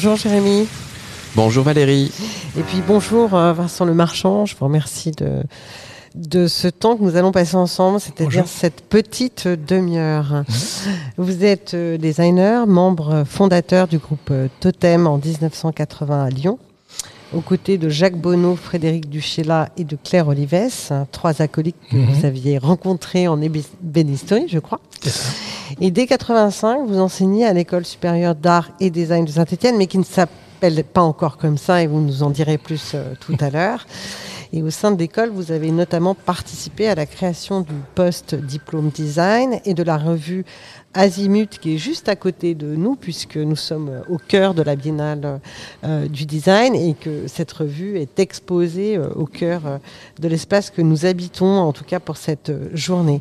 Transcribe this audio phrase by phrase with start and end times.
[0.00, 0.68] Bonjour Jérémy.
[1.34, 2.12] Bonjour Valérie.
[2.56, 4.46] Et puis bonjour euh, Vincent Le Marchand.
[4.46, 5.42] Je vous remercie de,
[6.14, 10.44] de ce temps que nous allons passer ensemble, c'est-à-dire cette petite demi-heure.
[11.16, 16.60] Vous êtes euh, designer, membre fondateur du groupe euh, Totem en 1980 à Lyon,
[17.34, 20.70] aux côtés de Jacques Bonneau, Frédéric Duchella et de Claire Olives,
[21.12, 22.04] trois acolytes que Mhm.
[22.06, 24.80] vous aviez rencontrés en ébénisterie, je crois.
[25.02, 25.28] Ça.
[25.80, 29.98] Et dès 85, vous enseignez à l'école supérieure d'art et design de Saint-Étienne, mais qui
[29.98, 33.50] ne s'appelle pas encore comme ça, et vous nous en direz plus euh, tout à
[33.50, 33.86] l'heure.
[34.52, 38.88] Et au sein de l'école, vous avez notamment participé à la création du poste diplôme
[38.88, 40.44] design et de la revue
[40.94, 44.74] Azimut, qui est juste à côté de nous, puisque nous sommes au cœur de la
[44.74, 45.40] biennale
[45.84, 49.78] euh, du design et que cette revue est exposée euh, au cœur euh,
[50.18, 53.20] de l'espace que nous habitons, en tout cas pour cette journée.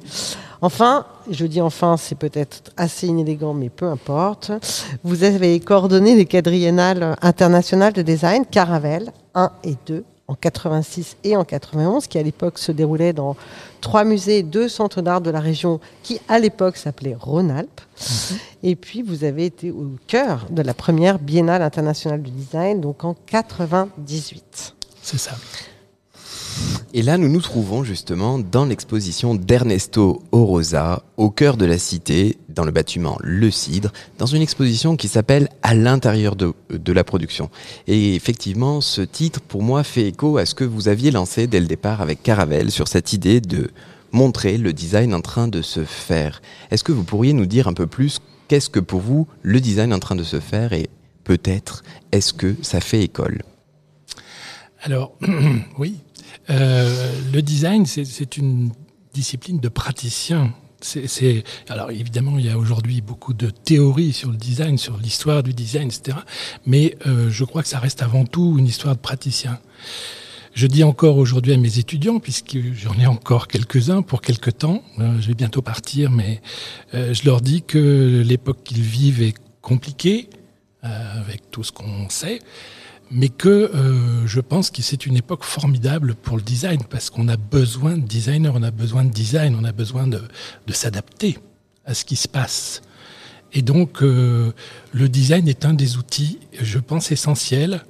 [0.62, 4.52] Enfin, je dis enfin, c'est peut-être assez inélégant, mais peu importe.
[5.04, 11.38] Vous avez coordonné les quadriennales internationales de design, Caravelle 1 et 2, en 86 et
[11.38, 13.36] en 91, qui à l'époque se déroulaient dans
[13.80, 17.82] trois musées deux centres d'art de la région, qui à l'époque s'appelait Rhône-Alpes.
[18.64, 23.04] Et puis, vous avez été au cœur de la première Biennale internationale du design, donc
[23.04, 24.76] en 98.
[25.02, 25.32] C'est ça.
[26.94, 32.38] Et là, nous nous trouvons justement dans l'exposition d'Ernesto Orosa, au cœur de la cité,
[32.50, 36.54] dans le bâtiment Le Cidre, dans une exposition qui s'appelle À l'intérieur de,
[36.92, 37.50] la production.
[37.88, 41.60] Et effectivement, ce titre, pour moi, fait écho à ce que vous aviez lancé dès
[41.60, 43.70] le départ avec Caravelle sur cette idée de
[44.12, 46.42] montrer le design en train de se faire.
[46.72, 49.94] Est-ce que vous pourriez nous dire un peu plus qu'est-ce que pour vous le design
[49.94, 50.90] en train de se faire et
[51.26, 53.44] peut-être est-ce que ça fait école?
[54.82, 55.18] Alors,
[55.78, 55.98] oui,
[56.50, 58.72] Euh, le design, c'est- une
[59.14, 60.54] discipline de praticien.
[60.80, 65.42] C'est- alors évidemment, il y a aujourd'hui beaucoup de théories sur le design, sur l'histoire
[65.42, 66.18] du design, etc.
[66.68, 69.60] Mais euh, je crois que ça reste avant tout une histoire de praticien.
[70.54, 74.84] Je dis encore aujourd'hui à mes étudiants, puisque j'en ai encore quelques-uns pour quelques temps,
[75.00, 76.42] euh, je vais bientôt partir, mais
[76.94, 80.30] euh, je leur dis que l'époque qu'ils vivent est compliquée,
[80.84, 82.40] euh, avec tout ce qu'on sait,
[83.12, 87.28] mais que euh, je pense que c'est une époque formidable pour le design, parce qu'on
[87.28, 90.22] a besoin de designers, on a besoin de design, on a besoin de,
[90.66, 91.38] de s'adapter
[91.86, 92.82] à ce qui se passe.
[93.54, 94.52] Et donc, euh,
[94.92, 97.84] le design est un des outils, je pense, essentiels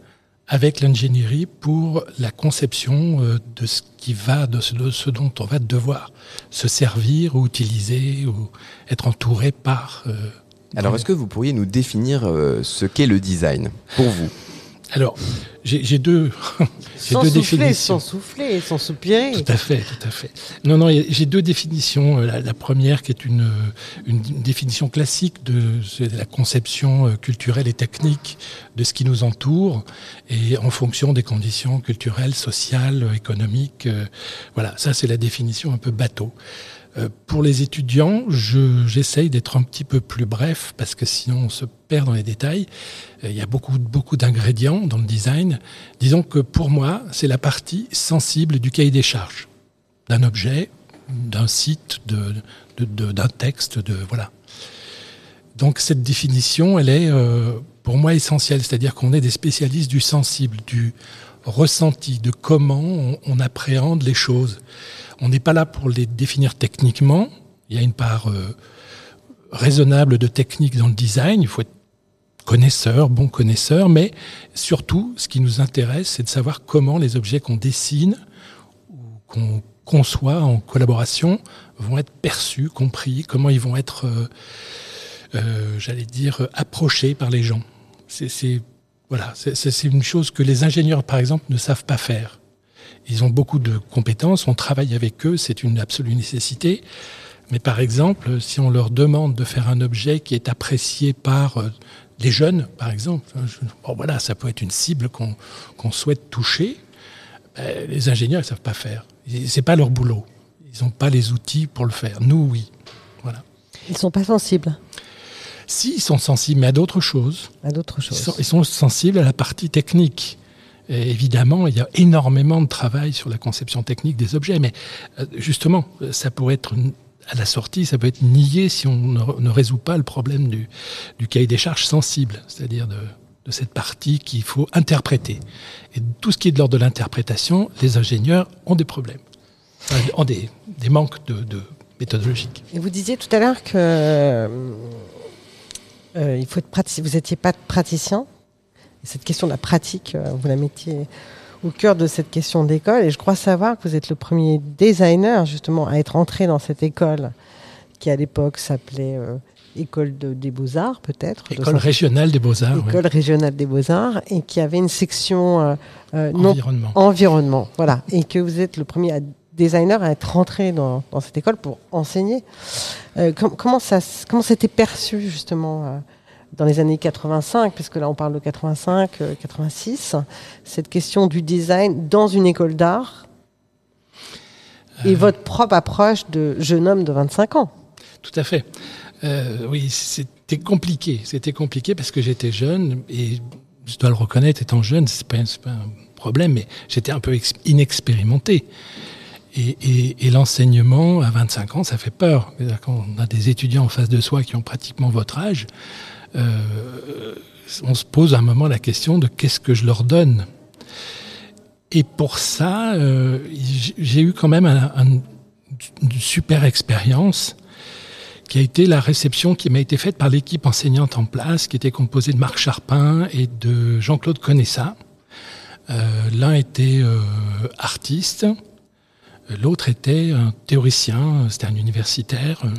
[0.48, 5.34] avec l'ingénierie pour la conception euh, de ce qui va, de ce, de ce dont
[5.40, 6.12] on va devoir
[6.52, 8.50] se servir ou utiliser ou
[8.90, 10.06] être entouré par.
[10.76, 12.22] Alors, est-ce que vous pourriez nous définir
[12.62, 14.30] ce qu'est le design pour vous?
[14.92, 15.16] Alors,
[15.66, 16.32] j'ai deux,
[16.98, 18.00] Sans deux souffler, définitions.
[18.00, 19.34] sans souffler, sans soupirer.
[19.34, 20.32] Tout à fait, tout à fait.
[20.64, 22.18] Non, non, j'ai deux définitions.
[22.20, 23.50] La, la première qui est une,
[24.06, 25.82] une définition classique de,
[26.16, 28.38] la conception euh, culturelle et technique
[28.78, 29.84] de ce qui nous entoure
[30.30, 33.88] et en fonction des conditions culturelles, sociales, euh, économiques.
[33.88, 34.06] euh,
[34.56, 36.32] Voilà, ça c'est la définition un peu bateau.
[36.98, 41.44] Euh, Pour les étudiants, je- j'essaye d'être un petit peu plus bref parce que sinon
[41.46, 42.66] on se perd dans les détails.
[43.24, 45.60] Euh, Il y a beaucoup, beaucoup d'ingrédients dans le design.
[46.00, 49.48] Disons que pour moi, c'est la partie sensible du cahier des charges
[50.10, 50.70] d'un objet,
[51.10, 54.32] d'un site, d'un texte, de voilà.
[55.58, 57.54] Donc cette définition, elle est euh,
[57.88, 60.94] pour moi essentielle, c'est-à-dire qu'on est des spécialistes du sensible, du
[61.46, 64.60] ressenti, de comment on, appréhende les choses.
[65.22, 67.30] On n'est pas là pour les définir techniquement.
[67.70, 68.58] Il y a une part euh,
[69.54, 71.42] raisonnable de technique dans le design.
[71.42, 71.72] Il faut être
[72.44, 74.12] connaisseur, bon connaisseur, mais
[74.54, 78.18] surtout, ce qui nous intéresse, c'est de savoir comment les objets qu'on dessine
[78.90, 78.98] ou
[79.28, 81.40] qu'on conçoit en collaboration
[81.78, 84.28] vont être perçus, compris, comment ils vont être, euh,
[85.36, 87.62] euh, j'allais dire, approchés par les gens.
[88.08, 88.62] C'est,
[89.10, 89.34] voilà,
[89.84, 92.40] une chose que les ingénieurs, par exemple, ne savent pas faire.
[93.10, 96.82] Ils ont beaucoup de compétences, on travaille avec eux, c'est une absolue nécessité.
[97.52, 101.58] Mais par exemple, si on leur demande de faire un objet qui est apprécié par
[101.58, 101.70] euh,
[102.20, 106.78] les jeunes, par exemple, hein, voilà, ça peut être une cible qu'on souhaite toucher,
[107.56, 109.06] ben, les ingénieurs ne savent pas faire.
[109.32, 110.26] Et C'est pas leur boulot.
[110.74, 112.22] Ils n'ont pas les outils pour le faire.
[112.22, 112.72] Nous, oui.
[113.24, 113.44] Voilà.
[113.90, 114.78] Ils sont pas sensibles.
[115.68, 117.52] Si, ils sont sensibles, mais à d'autres choses.
[117.64, 120.38] À d'autres Ils sont, ils sont sensibles à la partie technique.
[120.90, 124.72] Et évidemment, il y a énormément de travail sur la conception technique des objets, mais
[125.20, 126.74] euh, justement, ça pourrait être
[127.30, 130.70] à la sortie, ça peut être nié si on ne, résout pas le problème du,
[131.20, 132.96] du cahier des charges sensible, c'est-à-dire de,
[133.46, 135.40] de cette partie qu'il faut interpréter.
[135.96, 139.20] Et tout ce qui est de l'ordre de l'interprétation, les ingénieurs ont des problèmes,
[139.82, 140.50] Enfin, ont des,
[140.80, 141.62] des manques de, de
[142.00, 142.64] méthodologiques.
[142.74, 144.48] Et vous disiez tout à l'heure que euh,
[146.40, 147.04] il faut être praticien.
[147.04, 148.26] Vous n'étiez pas praticien.
[149.04, 151.08] Et cette question de la pratique, euh, vous la mettiez
[151.64, 153.04] au cœur de cette question d'école.
[153.04, 156.60] Et je crois savoir que vous êtes le premier designer justement à être entré dans
[156.60, 157.32] cette école
[158.00, 159.36] qui à l'époque s'appelait euh,
[159.80, 161.44] École de- des Beaux-Arts, peut-être.
[161.52, 162.90] École régionale des beaux-arts, ouais.
[162.90, 165.76] École régionale des Beaux-Arts, et qui avait une section euh,
[166.16, 166.92] euh, non environnement.
[166.96, 169.20] environnement, voilà, et que vous êtes le premier à-
[169.58, 172.44] designer à être rentré dans, dans cette école pour enseigner.
[173.18, 174.00] Euh, com- comment ça,
[174.30, 175.98] comment c'était perçu justement euh,
[176.54, 180.16] dans les années 85, puisque là on parle de 85, euh, 86,
[180.64, 183.26] cette question du design dans une école d'art
[185.06, 187.70] et votre propre approche de jeune homme de 25 ans.
[188.24, 188.66] Tout à fait.
[189.70, 191.22] Oui, c'était compliqué.
[191.24, 193.38] C'était compliqué parce que j'étais jeune et
[193.86, 197.34] je dois le reconnaître, étant jeune, c'est pas, pas un problème, mais j'étais un peu
[197.34, 198.66] ex- inexpérimenté.
[199.60, 202.54] Et, l'enseignement à 25 ans, ça fait peur.
[202.82, 205.66] Quand on a des étudiants en face de soi qui ont pratiquement votre âge,
[206.36, 207.34] euh,
[207.84, 210.46] on se pose à un moment la question de qu'est-ce que je leur donne.
[211.92, 213.40] Et pour ça, euh,
[213.98, 215.22] j'ai eu quand même un- un-
[216.04, 217.56] une super expérience
[218.50, 221.76] qui a été la réception qui m'a été faite par l'équipe enseignante en place, qui
[221.78, 224.96] était composée de Marc Charpin et de Jean-Claude Conessa.
[225.90, 226.04] Euh,
[226.34, 227.02] L'un était
[227.80, 228.46] artiste,
[229.62, 232.62] l'autre était un théoricien, c'était un universitaire.
[232.66, 232.70] euh,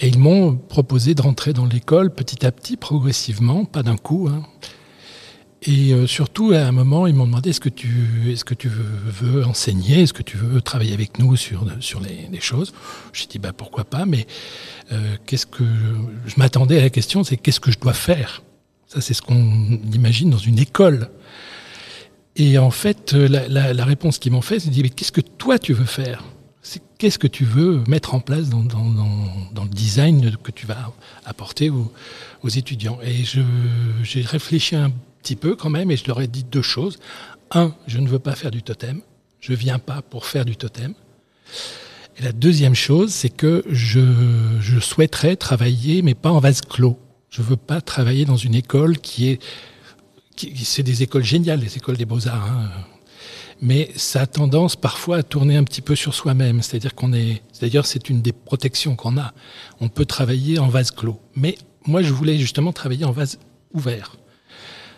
[0.00, 4.28] Et ils m'ont proposé de rentrer dans l'école petit à petit, progressivement, pas d'un coup.
[4.30, 4.44] hein.
[5.66, 8.68] Et euh, surtout, à un moment, ils m'ont demandé est-ce que tu, est-ce que tu
[8.68, 12.74] veux, enseigner Est-ce que tu veux travailler avec nous sur, sur les, les choses?
[13.14, 14.26] J'ai dit bah, pourquoi pas, mais
[14.92, 15.64] euh, qu'est-ce que
[16.26, 18.42] je m'attendais à la question c'est qu'est-ce que je dois faire?
[18.86, 21.08] Ça, c'est ce qu'on imagine dans une école.
[22.36, 25.84] Et en fait, euh, la, réponse qu'ils m'ont fait, c'est qu'est-ce que toi tu veux
[25.84, 26.24] faire?
[26.98, 30.92] Qu'est-ce que tu veux mettre en place dans, le design que tu vas
[31.24, 32.98] apporter aux, étudiants?
[33.02, 33.24] Et
[34.02, 34.90] j'ai réfléchi un
[35.22, 36.98] petit peu quand même et je leur ai dit deux choses.
[37.50, 39.02] Un, je ne veux pas faire du totem.
[39.40, 40.94] Je viens pas pour faire du totem.
[42.18, 46.98] Et la deuxième chose, c'est que je, souhaiterais travailler, mais pas en vase clos.
[47.28, 49.42] Je veux pas travailler dans une école qui est,
[50.36, 52.50] c'est des écoles géniales, les écoles des beaux arts.
[52.50, 52.70] hein.
[53.60, 56.60] Mais ça a tendance parfois à tourner un petit peu sur soi-même.
[56.60, 59.32] C'est-à-dire qu'on est, d'ailleurs, c'est une des protections qu'on a.
[59.80, 61.20] On peut travailler en vase clos.
[61.34, 63.38] Mais moi, je voulais justement travailler en vase
[63.72, 64.16] ouvert.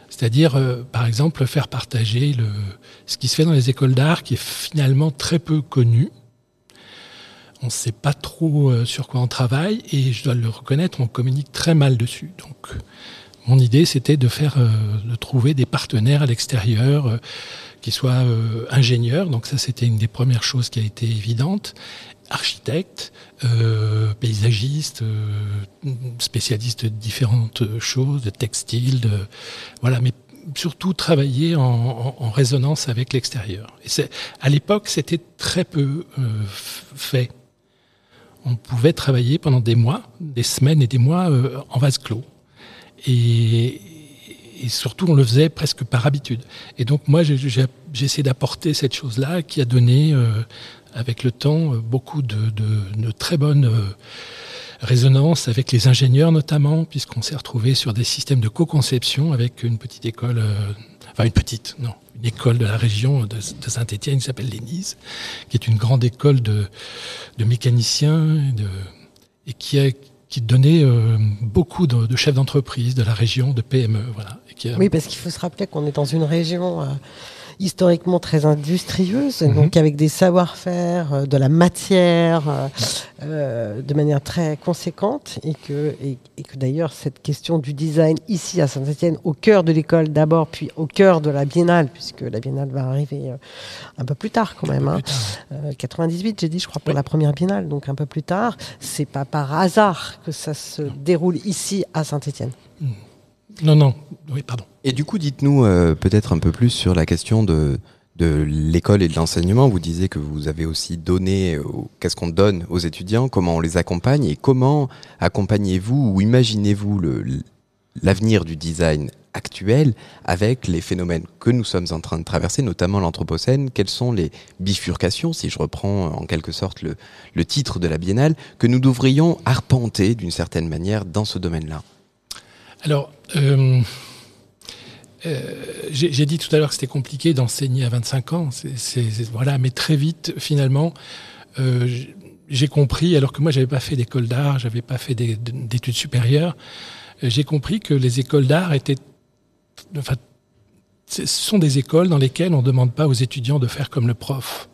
[0.08, 2.34] C'est-à-dire, euh, par exemple, faire partager
[3.06, 6.10] ce qui se fait dans les écoles d'art, qui est finalement très peu connu.
[7.62, 11.00] On ne sait pas trop euh, sur quoi on travaille, et je dois le reconnaître,
[11.00, 12.32] on communique très mal dessus.
[12.38, 12.68] Donc,
[13.46, 14.68] mon idée, c'était de faire, euh,
[15.04, 17.16] de trouver des partenaires à l'extérieur euh,
[17.80, 19.28] qui soient euh, ingénieurs.
[19.28, 21.74] Donc ça, c'était une des premières choses qui a été évidente.
[22.28, 23.12] Architectes,
[23.44, 29.10] euh, paysagistes, euh, spécialistes de différentes choses, de textiles, de,
[29.80, 30.12] voilà, mais
[30.56, 33.76] surtout travailler en, en- en résonance avec l'extérieur.
[33.84, 33.88] Et
[34.40, 36.22] à l'époque, c'était très peu euh,
[36.96, 37.30] fait.
[38.44, 41.28] On pouvait travailler pendant des mois, des semaines et des mois
[41.68, 42.24] en vase clos.
[43.06, 43.80] Et,
[44.68, 46.42] surtout, on le faisait presque par habitude.
[46.78, 47.66] Et donc, moi, j'ai-
[48.00, 50.42] essayé d'apporter cette chose-là qui a donné, euh,
[50.94, 52.36] avec le temps, euh, beaucoup de,
[53.18, 53.84] très bonnes euh,
[54.80, 59.78] résonances avec les ingénieurs notamment, puisqu'on s'est retrouvé sur des systèmes de co-conception avec une
[59.78, 60.42] petite école,
[61.10, 64.98] enfin une petite, non, une école de la région de, Saint-Étienne qui s'appelle l'ENISE,
[65.48, 66.68] qui est une grande école de,
[67.38, 68.36] mécaniciens
[69.46, 69.90] et, et qui a
[70.28, 74.38] qui donnait euh, beaucoup de, de chefs d'entreprise de la région, de PME, voilà.
[74.78, 76.87] Oui, parce qu'il faut se rappeler qu'on est dans une région euh,
[77.58, 79.54] historiquement très industrieuse, Mhm.
[79.54, 82.68] donc avec des savoir-faire, euh, de la matière, euh,
[83.22, 88.16] euh, de manière très conséquente, et que, et, et que d'ailleurs cette question du design
[88.28, 92.20] ici à Saint-Etienne, au cœur de l'école d'abord, puis au cœur de la biennale, puisque
[92.22, 93.32] la biennale va arriver
[93.98, 94.86] un peu plus tard quand même.
[94.88, 94.94] hein.
[94.94, 95.16] Plus tard.
[95.52, 96.94] Euh, 98, j'ai dit, je crois, pour Oui.
[96.96, 98.56] la première biennale, donc un peu plus tard.
[98.80, 102.50] C'est pas par hasard que ça se déroule ici à Saint-Etienne.
[103.62, 103.94] Non, non,
[104.30, 104.64] oui, pardon.
[104.84, 107.78] Et du coup, dites-nous euh, peut-être un peu plus sur la question de,
[108.16, 109.68] de l'école et de l'enseignement.
[109.68, 111.58] Vous disiez que vous avez aussi donné,
[112.00, 114.88] qu'est-ce qu'on donne aux étudiants, comment on les accompagne et comment
[115.20, 117.00] accompagnez-vous ou imaginez-vous
[118.02, 119.94] l'avenir du design actuel
[120.25, 123.70] avec les phénomènes que nous sommes en train de traverser, notamment l'Anthropocène?
[123.70, 126.96] Quelles sont les bifurcations, si je reprends en quelque sorte le,
[127.34, 131.82] le titre de la biennale, que nous devrions arpenter d'une certaine manière dans ce domaine-là?
[132.83, 133.80] Alors, euh,
[135.25, 135.54] euh,
[135.90, 138.49] j'ai dit tout à l'heure que c'était compliqué d'enseigner à 25 ans.
[139.33, 140.95] voilà, mais très vite, finalement,
[141.59, 141.88] euh,
[142.49, 146.56] j'ai compris, alors que moi, j'avais pas fait d'école d'art, j'avais pas fait d'études supérieures,
[147.23, 148.97] j'ai compris que les écoles d'art étaient,
[149.97, 150.14] enfin,
[151.06, 154.06] ce sont des écoles dans lesquelles on ne demande pas aux étudiants de faire comme
[154.06, 154.68] le prof.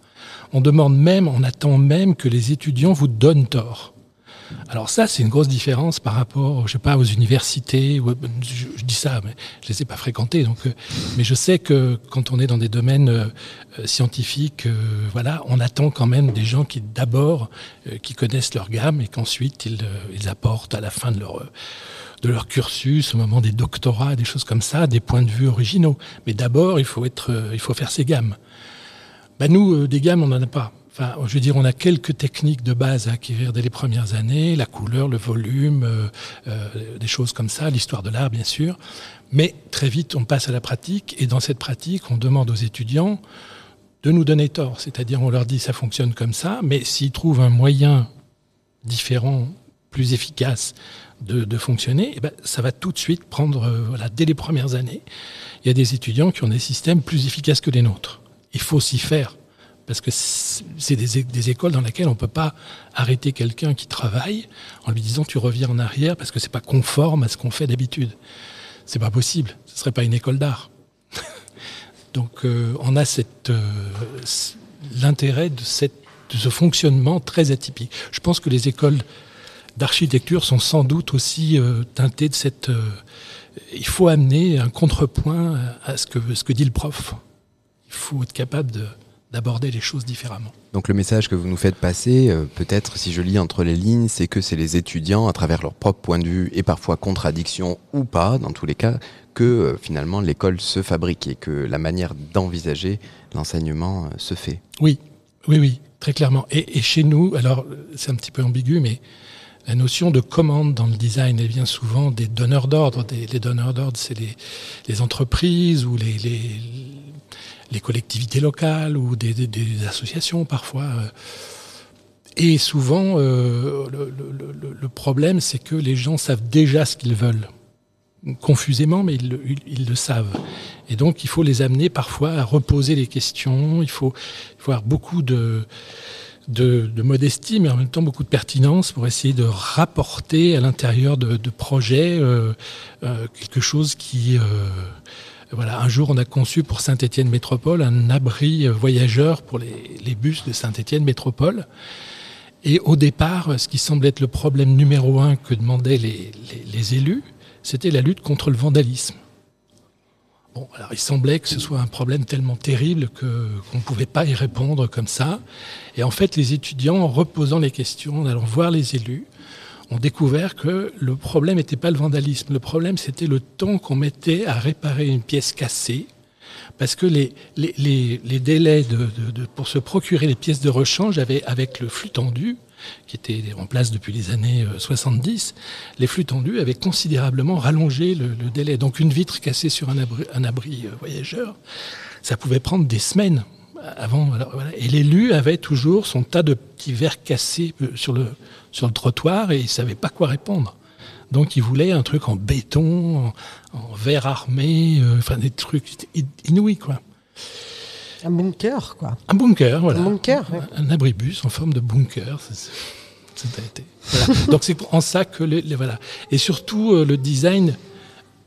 [0.52, 3.91] On demande même, on attend même que les étudiants vous donnent tort.
[4.68, 8.00] Alors ça, c'est une grosse différence par rapport, je sais pas, aux universités.
[8.40, 10.44] je, dis ça, mais je les ai pas fréquentées.
[10.44, 10.72] Donc, euh,
[11.16, 13.26] mais je sais que quand on est dans des domaines euh,
[13.78, 14.66] euh, scientifiques,
[15.12, 17.50] voilà, on attend quand même des gens qui d'abord,
[18.02, 19.78] qui connaissent leur gamme et qu'ensuite ils,
[20.14, 21.50] ils, apportent à la fin de leur
[22.22, 25.48] de leur cursus, au moment des doctorats, des choses comme ça, des points de vue
[25.48, 25.98] originaux.
[26.26, 28.36] Mais d'abord, il faut être, il faut faire ses gammes.
[29.40, 30.72] Ben nous, des gammes, on n'en a pas.
[30.92, 34.14] Enfin, je veux dire, on a quelques techniques de base à acquérir dès les premières
[34.14, 36.08] années, la couleur, le volume, euh,
[36.48, 38.78] euh, des choses comme ça, l'histoire de l'art, bien sûr.
[39.30, 42.54] Mais très vite, on passe à la pratique, et dans cette pratique, on demande aux
[42.54, 43.22] étudiants
[44.02, 44.80] de nous donner tort.
[44.80, 48.10] C'est-à-dire, on leur dit ça fonctionne comme ça, mais s'ils trouvent un moyen
[48.84, 49.48] différent,
[49.90, 50.74] plus efficace
[51.22, 54.74] de, fonctionner, eh ben, ça va tout de suite prendre, euh, voilà, dès les premières
[54.74, 55.00] années.
[55.64, 58.20] Il y a des étudiants qui ont des systèmes plus efficaces que les nôtres.
[58.52, 59.36] Il faut s'y faire
[59.92, 62.54] parce que c'est des, écoles dans lesquelles on ne peut pas
[62.94, 64.48] arrêter quelqu'un qui travaille
[64.86, 67.50] en lui disant tu reviens en arrière parce que c'est pas conforme à ce qu'on
[67.50, 68.12] fait d'habitude.
[68.86, 69.54] C'est pas possible.
[69.66, 70.70] Ce serait pas une école d'art.
[72.14, 73.60] Donc euh, on a euh,
[74.94, 77.92] l'intérêt de, de ce fonctionnement très atypique.
[78.12, 79.02] Je pense que les écoles
[79.76, 82.70] d'architecture sont sans doute aussi euh, teintées de cette.
[83.74, 87.14] il faut amener un contrepoint à ce que, ce que dit le prof.
[87.88, 88.86] Il faut être capable de
[89.32, 90.52] d'aborder les choses différemment.
[90.72, 93.74] Donc le message que vous nous faites passer, euh, peut-être si je lis entre les
[93.74, 96.96] lignes, c'est que c'est les étudiants, à travers leur propre point de vue et parfois
[96.96, 98.98] contradiction ou pas, dans tous les cas,
[99.34, 103.00] que euh, finalement l'école se fabrique et que la manière d'envisager
[103.34, 104.60] l'enseignement euh, se fait.
[104.80, 104.98] Oui,
[105.48, 106.46] oui, oui, très clairement.
[106.50, 107.64] Et, et chez nous, alors
[107.96, 109.00] c'est un petit peu ambigu, mais
[109.66, 113.06] la notion de commande dans le design, elle vient souvent des donneurs d'ordre.
[113.10, 114.36] les donneurs d'ordre, c'est les,
[114.88, 116.40] les, entreprises ou les, les
[117.72, 119.34] les collectivités locales ou des,
[119.88, 120.84] associations parfois.
[120.84, 121.08] Euh.
[122.36, 123.86] Et souvent, euh,
[124.80, 127.48] le, problème, c'est que les gens savent déjà ce qu'ils veulent.
[128.40, 130.32] Confusément, mais ils le, savent.
[130.88, 133.82] Et donc, il faut les amener parfois à reposer les questions.
[133.82, 134.14] Il faut,
[134.60, 135.66] avoir beaucoup de,
[136.48, 141.18] de, modestie, mais en même temps beaucoup de pertinence pour essayer de rapporter à l'intérieur
[141.18, 142.54] de, projets euh,
[143.02, 144.38] quelque chose qui
[145.52, 150.44] voilà, un jour, on a conçu pour Saint-Étienne Métropole un abri voyageur pour les, bus
[150.46, 151.66] de Saint-Étienne Métropole.
[152.64, 157.22] Et au départ, ce qui semblait être le problème numéro un que demandaient les, élus,
[157.62, 159.14] c'était la lutte contre le vandalisme.
[160.54, 164.06] Bon, alors il semblait que ce soit un problème tellement terrible que qu'on ne pouvait
[164.06, 165.40] pas y répondre comme ça.
[165.96, 169.26] Et en fait, les étudiants, en reposant les questions, en allant voir les élus,
[169.92, 172.52] ont découvert que le problème n'était pas le vandalisme.
[172.52, 176.06] Le problème, c'était le temps qu'on mettait à réparer une pièce cassée.
[176.78, 177.32] Parce que les,
[178.38, 178.84] délais
[179.54, 182.56] pour se procurer les pièces de rechange avaient, avec le flux tendu,
[183.06, 185.60] qui était en place depuis les années 70, euh,
[185.98, 188.76] les flux tendus avaient considérablement rallongé le, délai.
[188.76, 191.54] Donc une vitre cassée sur un abri, un abri euh, voyageur,
[192.22, 193.44] ça pouvait prendre des semaines
[193.96, 194.30] avant.
[194.76, 198.26] Et l'élu avait toujours son tas de petits verres cassés euh, sur le,
[198.72, 200.76] sur le trottoir et il savait pas quoi répondre.
[201.30, 203.32] Donc il voulait un truc en béton,
[203.72, 206.06] en, verre armé, euh, enfin des trucs
[206.46, 207.00] inouïs quoi.
[208.24, 209.16] Un bunker quoi.
[209.28, 210.00] Un bunker, voilà.
[210.00, 210.44] Un bunker.
[210.76, 212.38] Un, abribus en forme de bunker.
[214.48, 215.98] Donc c'est en ça que les, voilà.
[216.30, 217.76] Et surtout euh, le design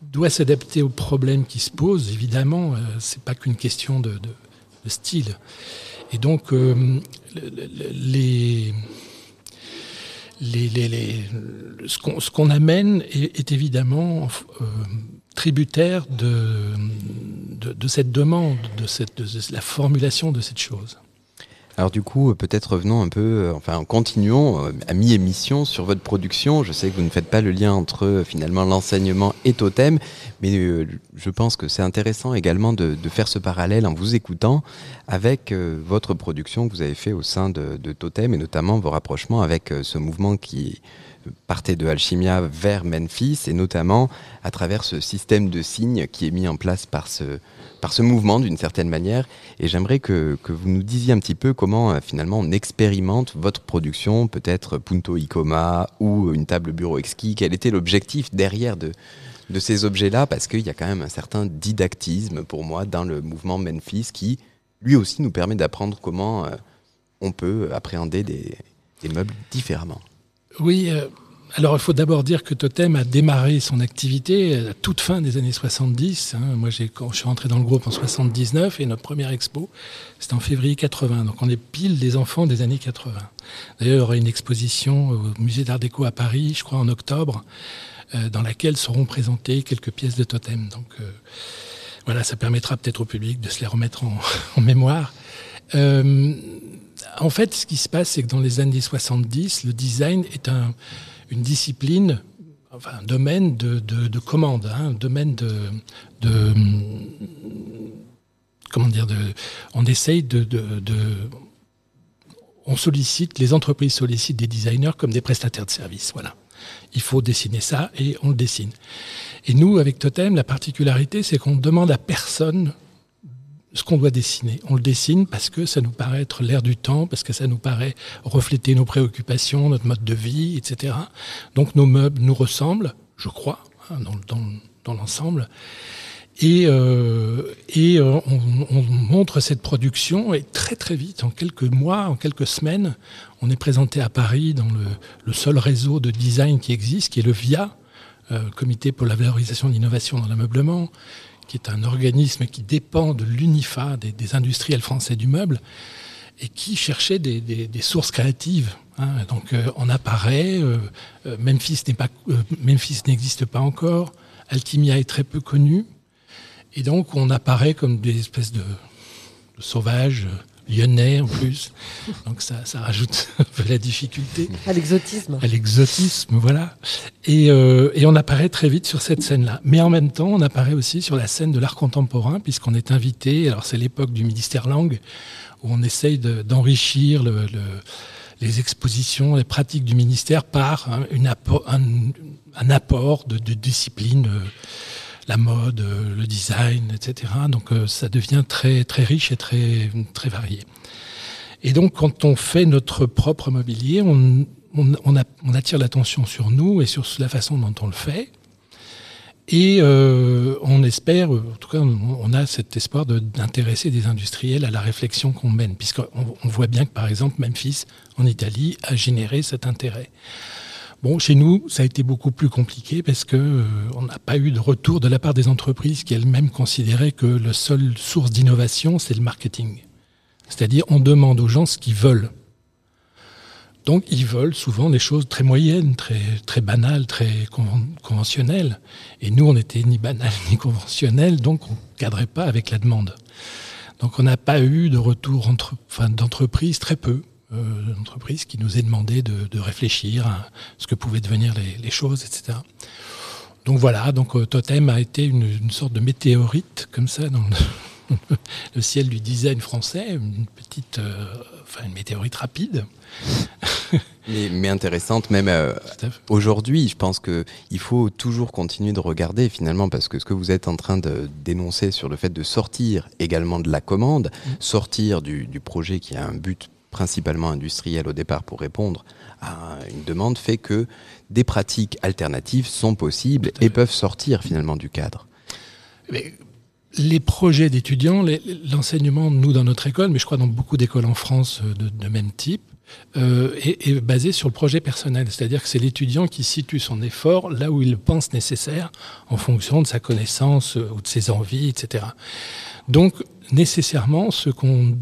[0.02, 2.12] doit s'adapter aux problèmes qui se posent.
[2.12, 5.36] Évidemment, euh, c'est pas qu'une question de, de, style.
[6.14, 6.54] Et donc
[7.34, 8.76] les
[10.42, 11.24] les,
[11.88, 14.28] ce qu'on amène est, évidemment
[14.62, 14.66] euh,
[15.36, 16.72] tributaire de,
[17.74, 20.98] de, cette demande, de, cette, de la formulation de cette chose.
[21.78, 25.84] Alors du coup, euh, peut-être revenons un peu, euh, enfin continuons euh, à mi-émission sur
[25.84, 26.64] votre production.
[26.64, 30.00] Je sais que vous ne faites pas le lien entre euh, finalement l'enseignement et Totem,
[30.42, 34.64] mais euh, je pense que c'est intéressant également de, faire ce parallèle en vous écoutant
[35.08, 38.90] avec euh, votre production que vous avez fait au sein de, Totem et notamment vos
[38.90, 40.82] rapprochements avec euh, ce mouvement qui
[41.48, 44.10] partait de Alchimia vers Memphis et notamment
[44.44, 47.40] à travers ce système de signes qui est mis en place par ce,
[47.86, 49.28] par ce mouvement d'une certaine manière.
[49.60, 53.36] Et j'aimerais que, que vous nous disiez un petit peu comment euh, finalement on expérimente
[53.36, 57.36] votre production, peut-être Punto Icoma ou une table bureau exquis.
[57.36, 58.92] Quel était l'objectif derrière de,
[59.52, 60.26] de ces objets-là?
[60.26, 64.08] Parce qu'il y a quand même un certain didactisme pour moi dans le mouvement Memphis
[64.12, 64.40] qui
[64.82, 66.56] lui aussi nous permet d'apprendre comment euh,
[67.22, 68.58] on peut appréhender des,
[69.04, 70.02] des meubles différemment.
[70.60, 71.06] Oui, euh,
[71.58, 75.38] alors il faut d'abord dire que Totem a démarré son activité à toute fin des
[75.38, 76.36] années 70.
[76.36, 76.40] hein.
[76.58, 79.70] Moi, j'ai, quand je suis rentré dans le groupe en 79 et notre première expo,
[80.20, 81.24] c'était en février 80.
[81.24, 83.14] Donc on est pile des enfants des années 80.
[83.80, 86.90] D'ailleurs, il y aura une exposition au musée d'art déco à Paris, je crois en
[86.90, 87.46] octobre,
[88.16, 90.68] euh, dans laquelle seront présentées quelques pièces de Totem.
[90.68, 91.10] Donc euh,
[92.06, 94.20] voilà, ça permettra peut-être au public de se les remettre en,
[94.62, 95.14] mémoire.
[95.74, 96.34] Euh,
[97.18, 100.50] en fait, ce qui se passe, c'est que dans les années 70, le design est
[100.50, 100.74] un,
[101.30, 102.22] une discipline,
[102.72, 105.52] enfin un domaine de, de, de commande, hein, un domaine de,
[106.22, 106.54] de
[108.72, 109.16] comment dire, de,
[109.74, 110.46] on essaye de,
[112.66, 116.12] on sollicite, les entreprises sollicitent des designers comme des prestataires de services.
[116.14, 116.36] Voilà.
[116.94, 118.72] Il faut dessiner ça et on le dessine.
[119.46, 122.74] Et nous, avec Totem, la particularité, c'est qu'on demande à personne
[123.76, 124.60] ce qu'on doit dessiner.
[124.70, 127.46] On le dessine parce que ça nous paraît être l'air du temps, parce que ça
[127.46, 130.96] nous paraît refléter nos préoccupations, notre mode de vie, etc.
[131.54, 133.60] Donc nos meubles nous ressemblent, je crois,
[133.92, 135.50] hein, dans, l'ensemble.
[136.42, 142.08] Et, euh, euh, on, on, montre cette production et très très vite, en quelques mois,
[142.08, 142.96] en quelques semaines,
[143.42, 144.86] on est présenté à Paris dans le,
[145.26, 147.78] le seul réseau de design qui existe, qui est le VIA,
[148.32, 150.90] euh, Comité pour la valorisation de l'innovation dans l'ameublement,
[151.48, 155.60] qui est un organisme qui dépend de l'UNIFA, des, industriels français du meuble,
[156.40, 158.76] et qui cherchait des, sources créatives.
[158.98, 159.10] Hein.
[159.28, 160.78] Donc euh, on apparaît, euh,
[161.98, 162.08] pas,
[162.60, 164.12] Memphis n'existe pas encore,
[164.50, 165.86] Alchimia est très peu connu,
[166.74, 168.64] et donc on apparaît comme des espèces de
[169.60, 170.28] sauvages
[170.70, 171.72] lyonnais en plus.
[172.26, 174.50] Donc ça, ça rajoute un peu la difficulté.
[174.68, 175.38] À l'exotisme.
[175.42, 176.76] À l'exotisme, voilà.
[177.26, 179.62] Et, euh, et, on apparaît très vite sur cette scène-là.
[179.64, 182.92] Mais en même temps, on apparaît aussi sur la scène de l'art contemporain, puisqu'on est
[182.92, 185.00] invité, alors c'est l'époque du ministère langue,
[185.64, 187.62] où on essaye d'enrichir le, le,
[188.42, 191.82] les expositions, les pratiques du ministère par hein, une apport, un,
[192.56, 194.28] un, apport de, de disciplines.
[194.28, 194.40] Euh,
[195.28, 195.84] la mode,
[196.18, 197.32] le design, etc.
[197.50, 200.60] Donc euh, ça devient très très riche et très très varié.
[201.64, 204.46] Et donc quand on fait notre propre mobilier, on,
[205.54, 208.30] attire l'attention sur nous et sur la façon dont on le fait.
[209.48, 214.72] Et euh, on espère, en tout cas, on a cet espoir d'intéresser des industriels à
[214.72, 216.08] la réflexion qu'on mène, puisqu'on
[216.44, 217.86] on voit bien que, par exemple, Memphis,
[218.18, 220.10] en Italie, a généré cet intérêt.
[221.04, 223.64] Bon, chez nous, ça a été beaucoup plus compliqué parce que euh,
[223.96, 227.26] on n'a pas eu de retour de la part des entreprises qui elles-mêmes considéraient que
[227.26, 229.82] la seule source d'innovation, c'est le marketing.
[230.48, 232.32] C'est-à-dire, on demande aux gens ce qu'ils veulent.
[233.86, 237.48] Donc, ils veulent souvent des choses très moyennes, très, banales, très
[238.02, 238.80] conventionnelles.
[239.22, 242.80] Et nous, on n'était ni banal ni conventionnel, donc on ne cadrait pas avec la
[242.80, 243.16] demande.
[244.00, 245.48] Donc, on n'a pas eu de retour
[246.10, 247.22] d'entreprise, très peu
[247.54, 251.78] euh, d'entreprise qui nous est demandé de, de, réfléchir à ce que pouvaient devenir les,
[251.84, 252.58] les choses, etc.
[253.66, 257.40] Donc voilà, donc euh, Totem a été une, une, sorte de météorite comme ça dans
[257.40, 258.16] le,
[258.76, 261.26] le ciel du design français, une petite, euh,
[261.64, 262.86] enfin une météorite rapide.
[264.28, 265.74] mais, mais, intéressante même euh,
[266.30, 266.88] aujourd'hui.
[266.88, 270.52] Je pense que il faut toujours continuer de regarder finalement parce que ce que vous
[270.52, 274.50] êtes en train de dénoncer sur le fait de sortir également de la commande, mmh.
[274.60, 279.04] sortir du, du projet qui a un but principalement industriel au départ pour répondre
[279.42, 280.88] à une demande fait que
[281.30, 285.28] des pratiques alternatives sont possibles et peuvent sortir finalement du cadre.
[286.10, 286.36] Mais
[286.98, 288.24] les projets d'étudiants,
[288.72, 292.08] l'enseignement, nous dans notre école, mais je crois dans beaucoup d'écoles en France de, de
[292.08, 292.62] même type,
[293.18, 295.28] euh, est, est, basé sur le projet personnel.
[295.30, 298.90] C'est-à-dire que c'est l'étudiant qui situe son effort là où il le pense nécessaire
[299.28, 302.06] en fonction de sa connaissance ou de ses envies, etc.
[302.88, 303.16] Donc,
[303.52, 304.96] nécessairement, ce qu'on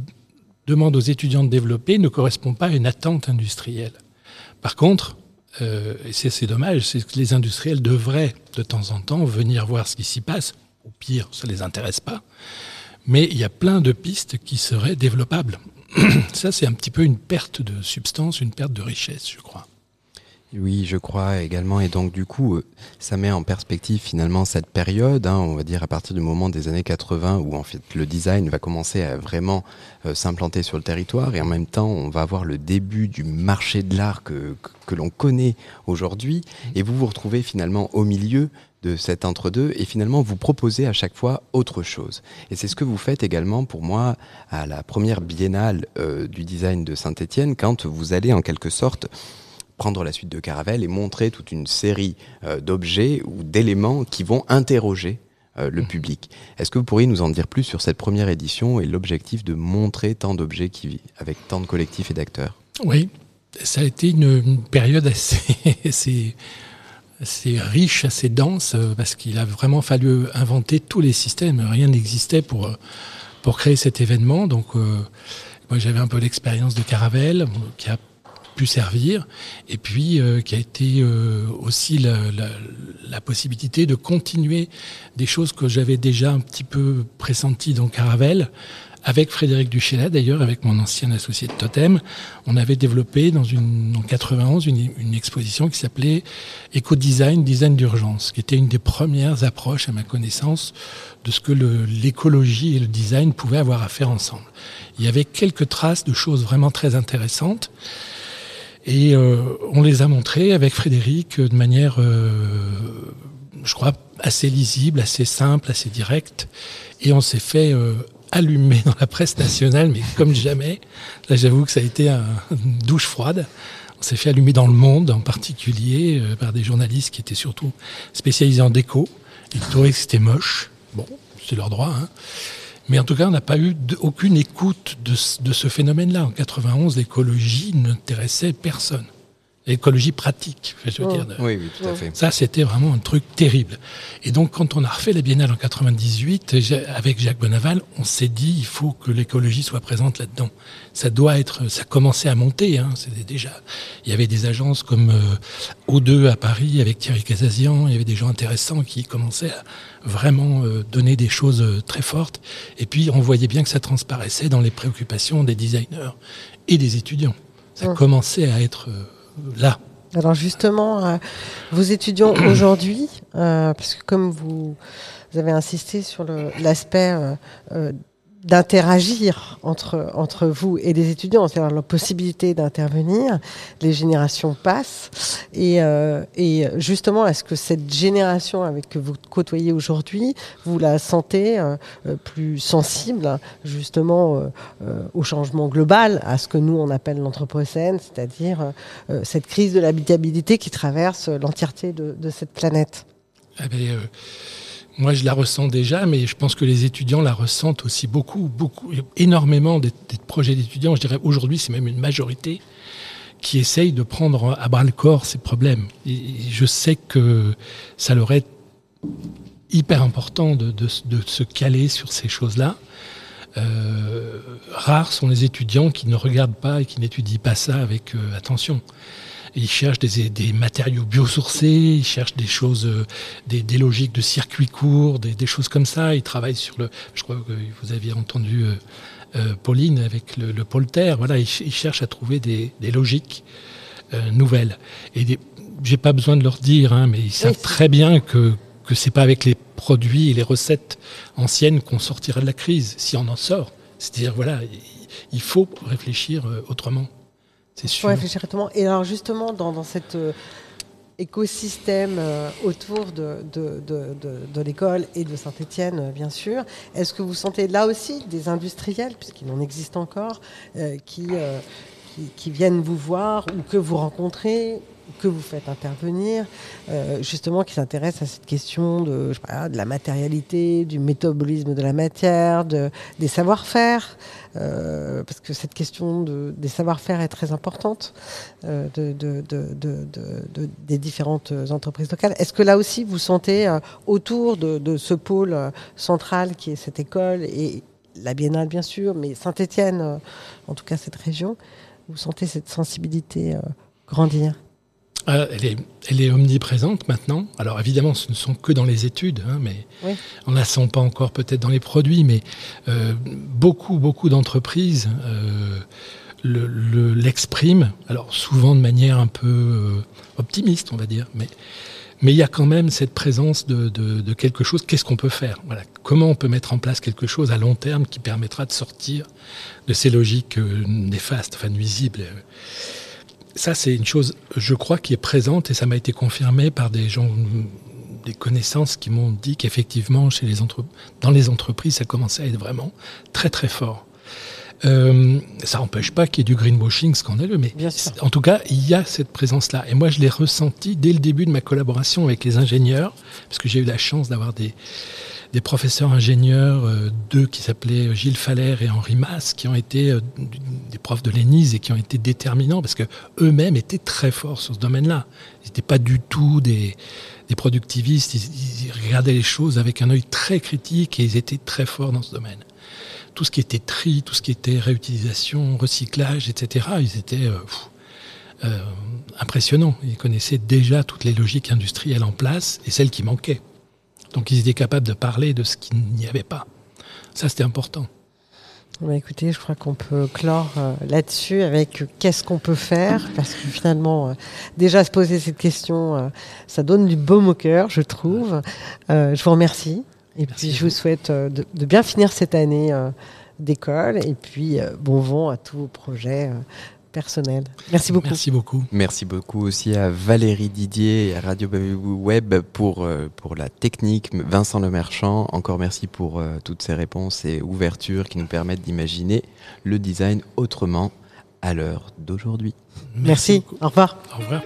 [0.67, 3.93] demande aux étudiants de développer ne correspond pas à une attente industrielle.
[4.61, 5.17] Par contre,
[5.61, 9.95] euh, c'est dommage, c'est que les industriels devraient de temps en temps venir voir ce
[9.95, 10.53] qui s'y passe.
[10.85, 12.23] Au pire, ça les intéresse pas.
[13.05, 15.59] Mais il y a plein de pistes qui seraient développables.
[16.33, 19.67] ça c'est un petit peu une perte de substance, une perte de richesse, je crois.
[20.55, 21.79] Oui, je crois également.
[21.79, 22.63] Et donc, du coup, euh,
[22.99, 26.47] ça met en perspective finalement cette période, hein, on va dire à partir du moment
[26.49, 29.63] des années 80, où en fait le design va commencer à vraiment
[30.05, 31.33] euh, s'implanter sur le territoire.
[31.33, 34.93] Et en même temps, on va avoir le début du marché de l'art que, que,
[34.93, 35.55] l'on connaît
[35.87, 36.41] aujourd'hui.
[36.75, 38.49] Et vous vous retrouvez finalement au milieu
[38.83, 42.21] de cet entre-deux et finalement vous proposez à chaque fois autre chose.
[42.51, 44.17] Et c'est ce que vous faites également pour moi
[44.51, 49.07] à la première biennale euh, du design de Saint-Étienne quand vous allez en quelque sorte
[49.77, 54.23] prendre la suite de Caravelle et montrer toute une série euh, d'objets ou d'éléments qui
[54.23, 55.19] vont interroger
[55.57, 56.29] euh, le public.
[56.57, 59.53] Est-ce que vous pourriez nous en dire plus sur cette première édition et l'objectif de
[59.53, 62.55] montrer tant d'objets qui avec tant de collectifs et d'acteurs?
[62.83, 63.09] Oui,
[63.63, 65.55] ça a été une, une période assez,
[65.85, 66.35] assez
[67.21, 71.65] assez riche, assez dense, euh, parce qu'il a vraiment fallu inventer tous les systèmes.
[71.69, 72.69] Rien n'existait pour,
[73.41, 74.47] pour créer cet événement.
[74.47, 74.99] Donc, euh,
[75.69, 77.97] moi, j'avais un peu l'expérience de Caravelle, qui a
[78.53, 79.27] pu servir,
[79.69, 82.49] et puis euh, qui a été euh, aussi la, la,
[83.09, 84.69] la, possibilité de continuer
[85.17, 88.49] des choses que j'avais déjà un petit peu pressenties dans Caravelle,
[89.03, 91.99] avec Frédéric Duchéla, d'ailleurs, avec mon ancien associé de Totem,
[92.47, 96.23] on avait développé dans une, en 91 une, une exposition qui s'appelait
[96.73, 100.73] Éco-design, design d'urgence, qui était une des premières approches, à ma connaissance,
[101.25, 104.45] de ce que l'écologie et le design pouvaient avoir à faire ensemble.
[104.97, 107.71] Il y avait quelques traces de choses vraiment très intéressantes.
[108.85, 109.41] Et euh,
[109.71, 112.29] on les a montrées avec Frédéric de manière, euh,
[113.63, 116.47] je crois, assez lisible, assez simple, assez directe.
[117.01, 117.93] Et on s'est fait euh,
[118.31, 120.81] allumé dans la presse nationale, mais comme jamais.
[121.29, 123.45] Là, j'avoue que ça a été un, une douche froide.
[123.99, 127.35] On s'est fait allumer dans le monde, en particulier euh, par des journalistes qui étaient
[127.35, 127.71] surtout
[128.11, 129.07] spécialisés en déco.
[129.53, 130.71] Ils trouvaient que c'était moche.
[130.93, 131.05] Bon,
[131.47, 131.93] c'est leur droit.
[131.95, 132.09] Hein.
[132.89, 136.25] Mais en tout cas, on n'a pas eu aucune écoute de, de ce phénomène-là.
[136.25, 139.05] En 91, l'écologie n'intéressait personne
[139.65, 141.13] l'écologie pratique, je veux Oh.
[141.13, 141.25] dire.
[141.25, 142.13] de- Oui, oui, tout à fait.
[142.15, 143.79] ça, c'était vraiment un truc terrible.
[144.23, 148.03] Et donc, quand on a refait la Biennale en 98, j'ai- avec Jacques Bonaval, on
[148.03, 150.49] s'est dit, il faut que l'écologie soit présente là-dedans.
[150.91, 153.51] Ça doit être, ça commençait à monter, hein, c'était déjà,
[154.05, 155.35] il y avait des agences comme euh,
[155.87, 159.63] O2 à Paris avec Thierry Casazian, il y avait des gens intéressants qui commençaient à
[160.03, 162.41] vraiment euh, donner des choses euh, très fortes.
[162.79, 166.11] Et puis, on voyait bien que ça transparaissait dans les préoccupations des designers
[166.67, 167.35] et des étudiants.
[167.75, 167.95] Ça Hum.
[167.95, 169.03] commençait à être euh,
[169.57, 169.79] là.
[170.15, 171.17] Alors justement, euh,
[171.71, 174.75] vos étudiants aujourd'hui, euh, parce que comme vous,
[175.31, 176.25] vous avez insisté sur
[176.59, 177.35] l'aspect euh,
[177.71, 177.91] euh,
[178.43, 183.39] d'interagir entre, entre vous et les étudiants, c'est-à-dire la possibilité d'intervenir,
[183.81, 185.09] les générations passent.
[185.53, 190.99] Et, euh, et justement, est-ce que cette génération avec que vous côtoyez aujourd'hui, vous la
[190.99, 194.43] sentez euh, euh, plus sensible justement
[195.13, 198.73] au changement global, à ce que nous on appelle l'anthropocène, c'est-à-dire
[199.23, 203.05] cette crise de l'habitabilité qui traverse l'entièreté de, cette planète?
[203.59, 203.67] Eh
[204.97, 208.47] moi, je la ressens déjà, mais je pense que les étudiants la ressentent aussi beaucoup,
[208.47, 209.91] beaucoup, énormément des,
[210.27, 210.95] projets d'étudiants.
[210.95, 212.61] Je dirais aujourd'hui, c'est même une majorité
[213.41, 215.87] qui essaye de prendre à bras le corps ces problèmes.
[216.05, 217.53] Je sais que
[217.97, 218.45] ça leur est
[219.71, 220.87] hyper important de
[221.25, 222.77] se caler sur ces choses-là.
[223.57, 224.39] Euh,
[224.71, 228.35] rares sont les étudiants qui ne regardent pas et qui n'étudient pas ça avec euh,
[228.35, 228.81] attention.
[229.55, 233.05] Ils cherchent des, des, matériaux biosourcés, ils cherchent des choses, euh,
[233.47, 236.15] des, des, logiques de circuits courts, des, des, choses comme ça.
[236.15, 236.89] Ils travaillent sur le.
[237.13, 238.73] Je crois que vous aviez entendu euh,
[239.35, 241.15] euh, Pauline avec le, le polter.
[241.17, 243.43] Voilà, ils, ils, cherchent à trouver des, logiques
[244.13, 244.77] euh, nouvelles.
[245.15, 245.39] Et
[245.83, 248.53] j'ai pas besoin de leur dire, hein, mais ils savent oui, très bien que
[248.85, 250.99] que c'est pas avec les produits et les recettes
[251.37, 253.71] anciennes qu'on sortira de la crise, si on en sort.
[253.97, 254.59] C'est-à-dire, voilà,
[255.31, 257.07] il faut réfléchir autrement.
[257.75, 258.07] C'est sûr.
[258.07, 258.69] Ouais, réfléchir autrement.
[258.73, 260.31] Et alors, justement, dans, cet euh,
[261.17, 263.43] écosystème euh, autour de,
[264.63, 266.63] l'école et de Saint-Etienne, euh, bien sûr,
[266.95, 270.41] est-ce que vous sentez là aussi des industriels, puisqu'il en existe encore,
[271.05, 271.27] qui,
[272.47, 274.81] viennent vous voir ou que vous rencontrez
[275.19, 276.45] que vous faites intervenir,
[276.89, 279.33] euh, justement qui s'intéresse à cette question de,
[279.73, 282.89] la matérialité, du métabolisme de la matière, de,
[283.19, 284.17] des savoir-faire,
[284.55, 288.13] euh, parce que cette question de, des savoir-faire est très importante
[288.65, 289.43] euh, de,
[290.87, 292.33] des différentes entreprises locales.
[292.37, 295.57] Est-ce que là aussi vous sentez autour de, ce pôle
[295.95, 297.83] central qui est cette école et
[298.15, 300.19] la Biennale bien sûr, mais Saint-Étienne,
[300.67, 301.57] en tout cas cette région,
[302.09, 303.57] vous sentez cette sensibilité
[304.07, 304.62] grandir?
[305.29, 305.77] Euh, elle, est,
[306.09, 307.47] elle est omniprésente maintenant.
[307.57, 310.15] Alors évidemment, ce ne sont que dans les études, hein, mais Oui.
[310.47, 312.41] on ne la sent pas encore peut-être dans les produits, mais
[312.89, 315.79] euh, beaucoup, beaucoup d'entreprises euh,
[316.43, 320.01] le- le- l'expriment, alors souvent de manière un peu euh,
[320.37, 321.47] optimiste, on va dire, mais
[322.21, 324.85] mais il y a quand même cette présence de, de- de quelque chose.
[324.85, 325.59] Qu'est-ce qu'on peut faire?
[325.65, 325.81] Voilà.
[326.03, 329.25] Comment on peut mettre en place quelque chose à long terme qui permettra de sortir
[329.87, 332.31] de ces logiques euh, néfastes, enfin nuisibles euh,
[333.55, 336.89] ça, c'est une chose, je crois, qui est présente et ça m'a été confirmé par
[336.89, 337.29] des gens,
[338.25, 340.85] des connaissances qui m'ont dit qu'effectivement, chez les entre-
[341.21, 342.91] dans les entreprises, ça commençait à être vraiment
[343.31, 344.05] très très fort.
[344.85, 347.73] Euh, ça n'empêche pas qu'il y ait du greenwashing scandaleux, mais
[348.19, 349.85] en tout cas, il y a cette présence-là.
[349.87, 353.13] Et moi, je l'ai ressenti dès le début de ma collaboration avec les ingénieurs,
[353.47, 354.73] parce que j'ai eu la chance d'avoir des,
[355.53, 360.09] des professeurs ingénieurs, euh, deux qui s'appelaient Gilles Faller et Henri Masse, qui ont été
[360.09, 360.19] euh,
[360.89, 363.03] des profs de l'ENISE et qui ont été déterminants parce que
[363.39, 365.27] eux-mêmes étaient très forts sur ce domaine-là.
[365.61, 366.95] Ils n'étaient pas du tout des,
[367.55, 372.11] productivistes, ils, regardaient les choses avec un œil très critique et ils étaient très forts
[372.11, 372.57] dans ce domaine.
[373.35, 377.47] Tout ce qui était tri, tout ce qui était réutilisation, recyclage, etc., ils étaient
[378.63, 378.79] euh,
[379.39, 379.95] impressionnants.
[380.03, 383.61] Ils connaissaient déjà toutes les logiques industrielles en place et celles qui manquaient.
[384.33, 386.65] Donc ils étaient capables de parler de ce qu'il n'y avait pas.
[387.33, 388.07] Ça, c'était important.
[389.01, 393.27] Bah, écoutez, je crois qu'on peut clore euh, là-dessus avec euh, qu'est-ce qu'on peut faire,
[393.35, 394.33] parce que finalement, euh,
[394.77, 396.31] déjà se poser cette question,
[396.67, 398.61] ça donne du baume au cœur, je trouve.
[399.09, 400.03] Je vous remercie.
[400.37, 400.95] Et Merci puis, je vous vous.
[400.95, 402.91] souhaite de, de bien finir cette année
[403.59, 404.25] d'école.
[404.25, 406.51] Et puis, bon vent à tous vos projets
[407.13, 407.63] personnels.
[407.91, 408.27] Merci beaucoup.
[408.27, 408.83] Merci beaucoup.
[408.91, 414.31] Merci beaucoup aussi à Valérie Didier et à Radio Web pour, euh, pour la technique.
[414.33, 419.43] Vincent Lemerchant, encore merci pour euh, toutes ces réponses et ouvertures qui nous permettent d'imaginer
[419.83, 421.11] le design autrement
[421.61, 422.73] à l'heure d'aujourd'hui.
[423.15, 423.63] Merci.
[423.79, 424.17] Au revoir.
[424.35, 424.61] Au revoir.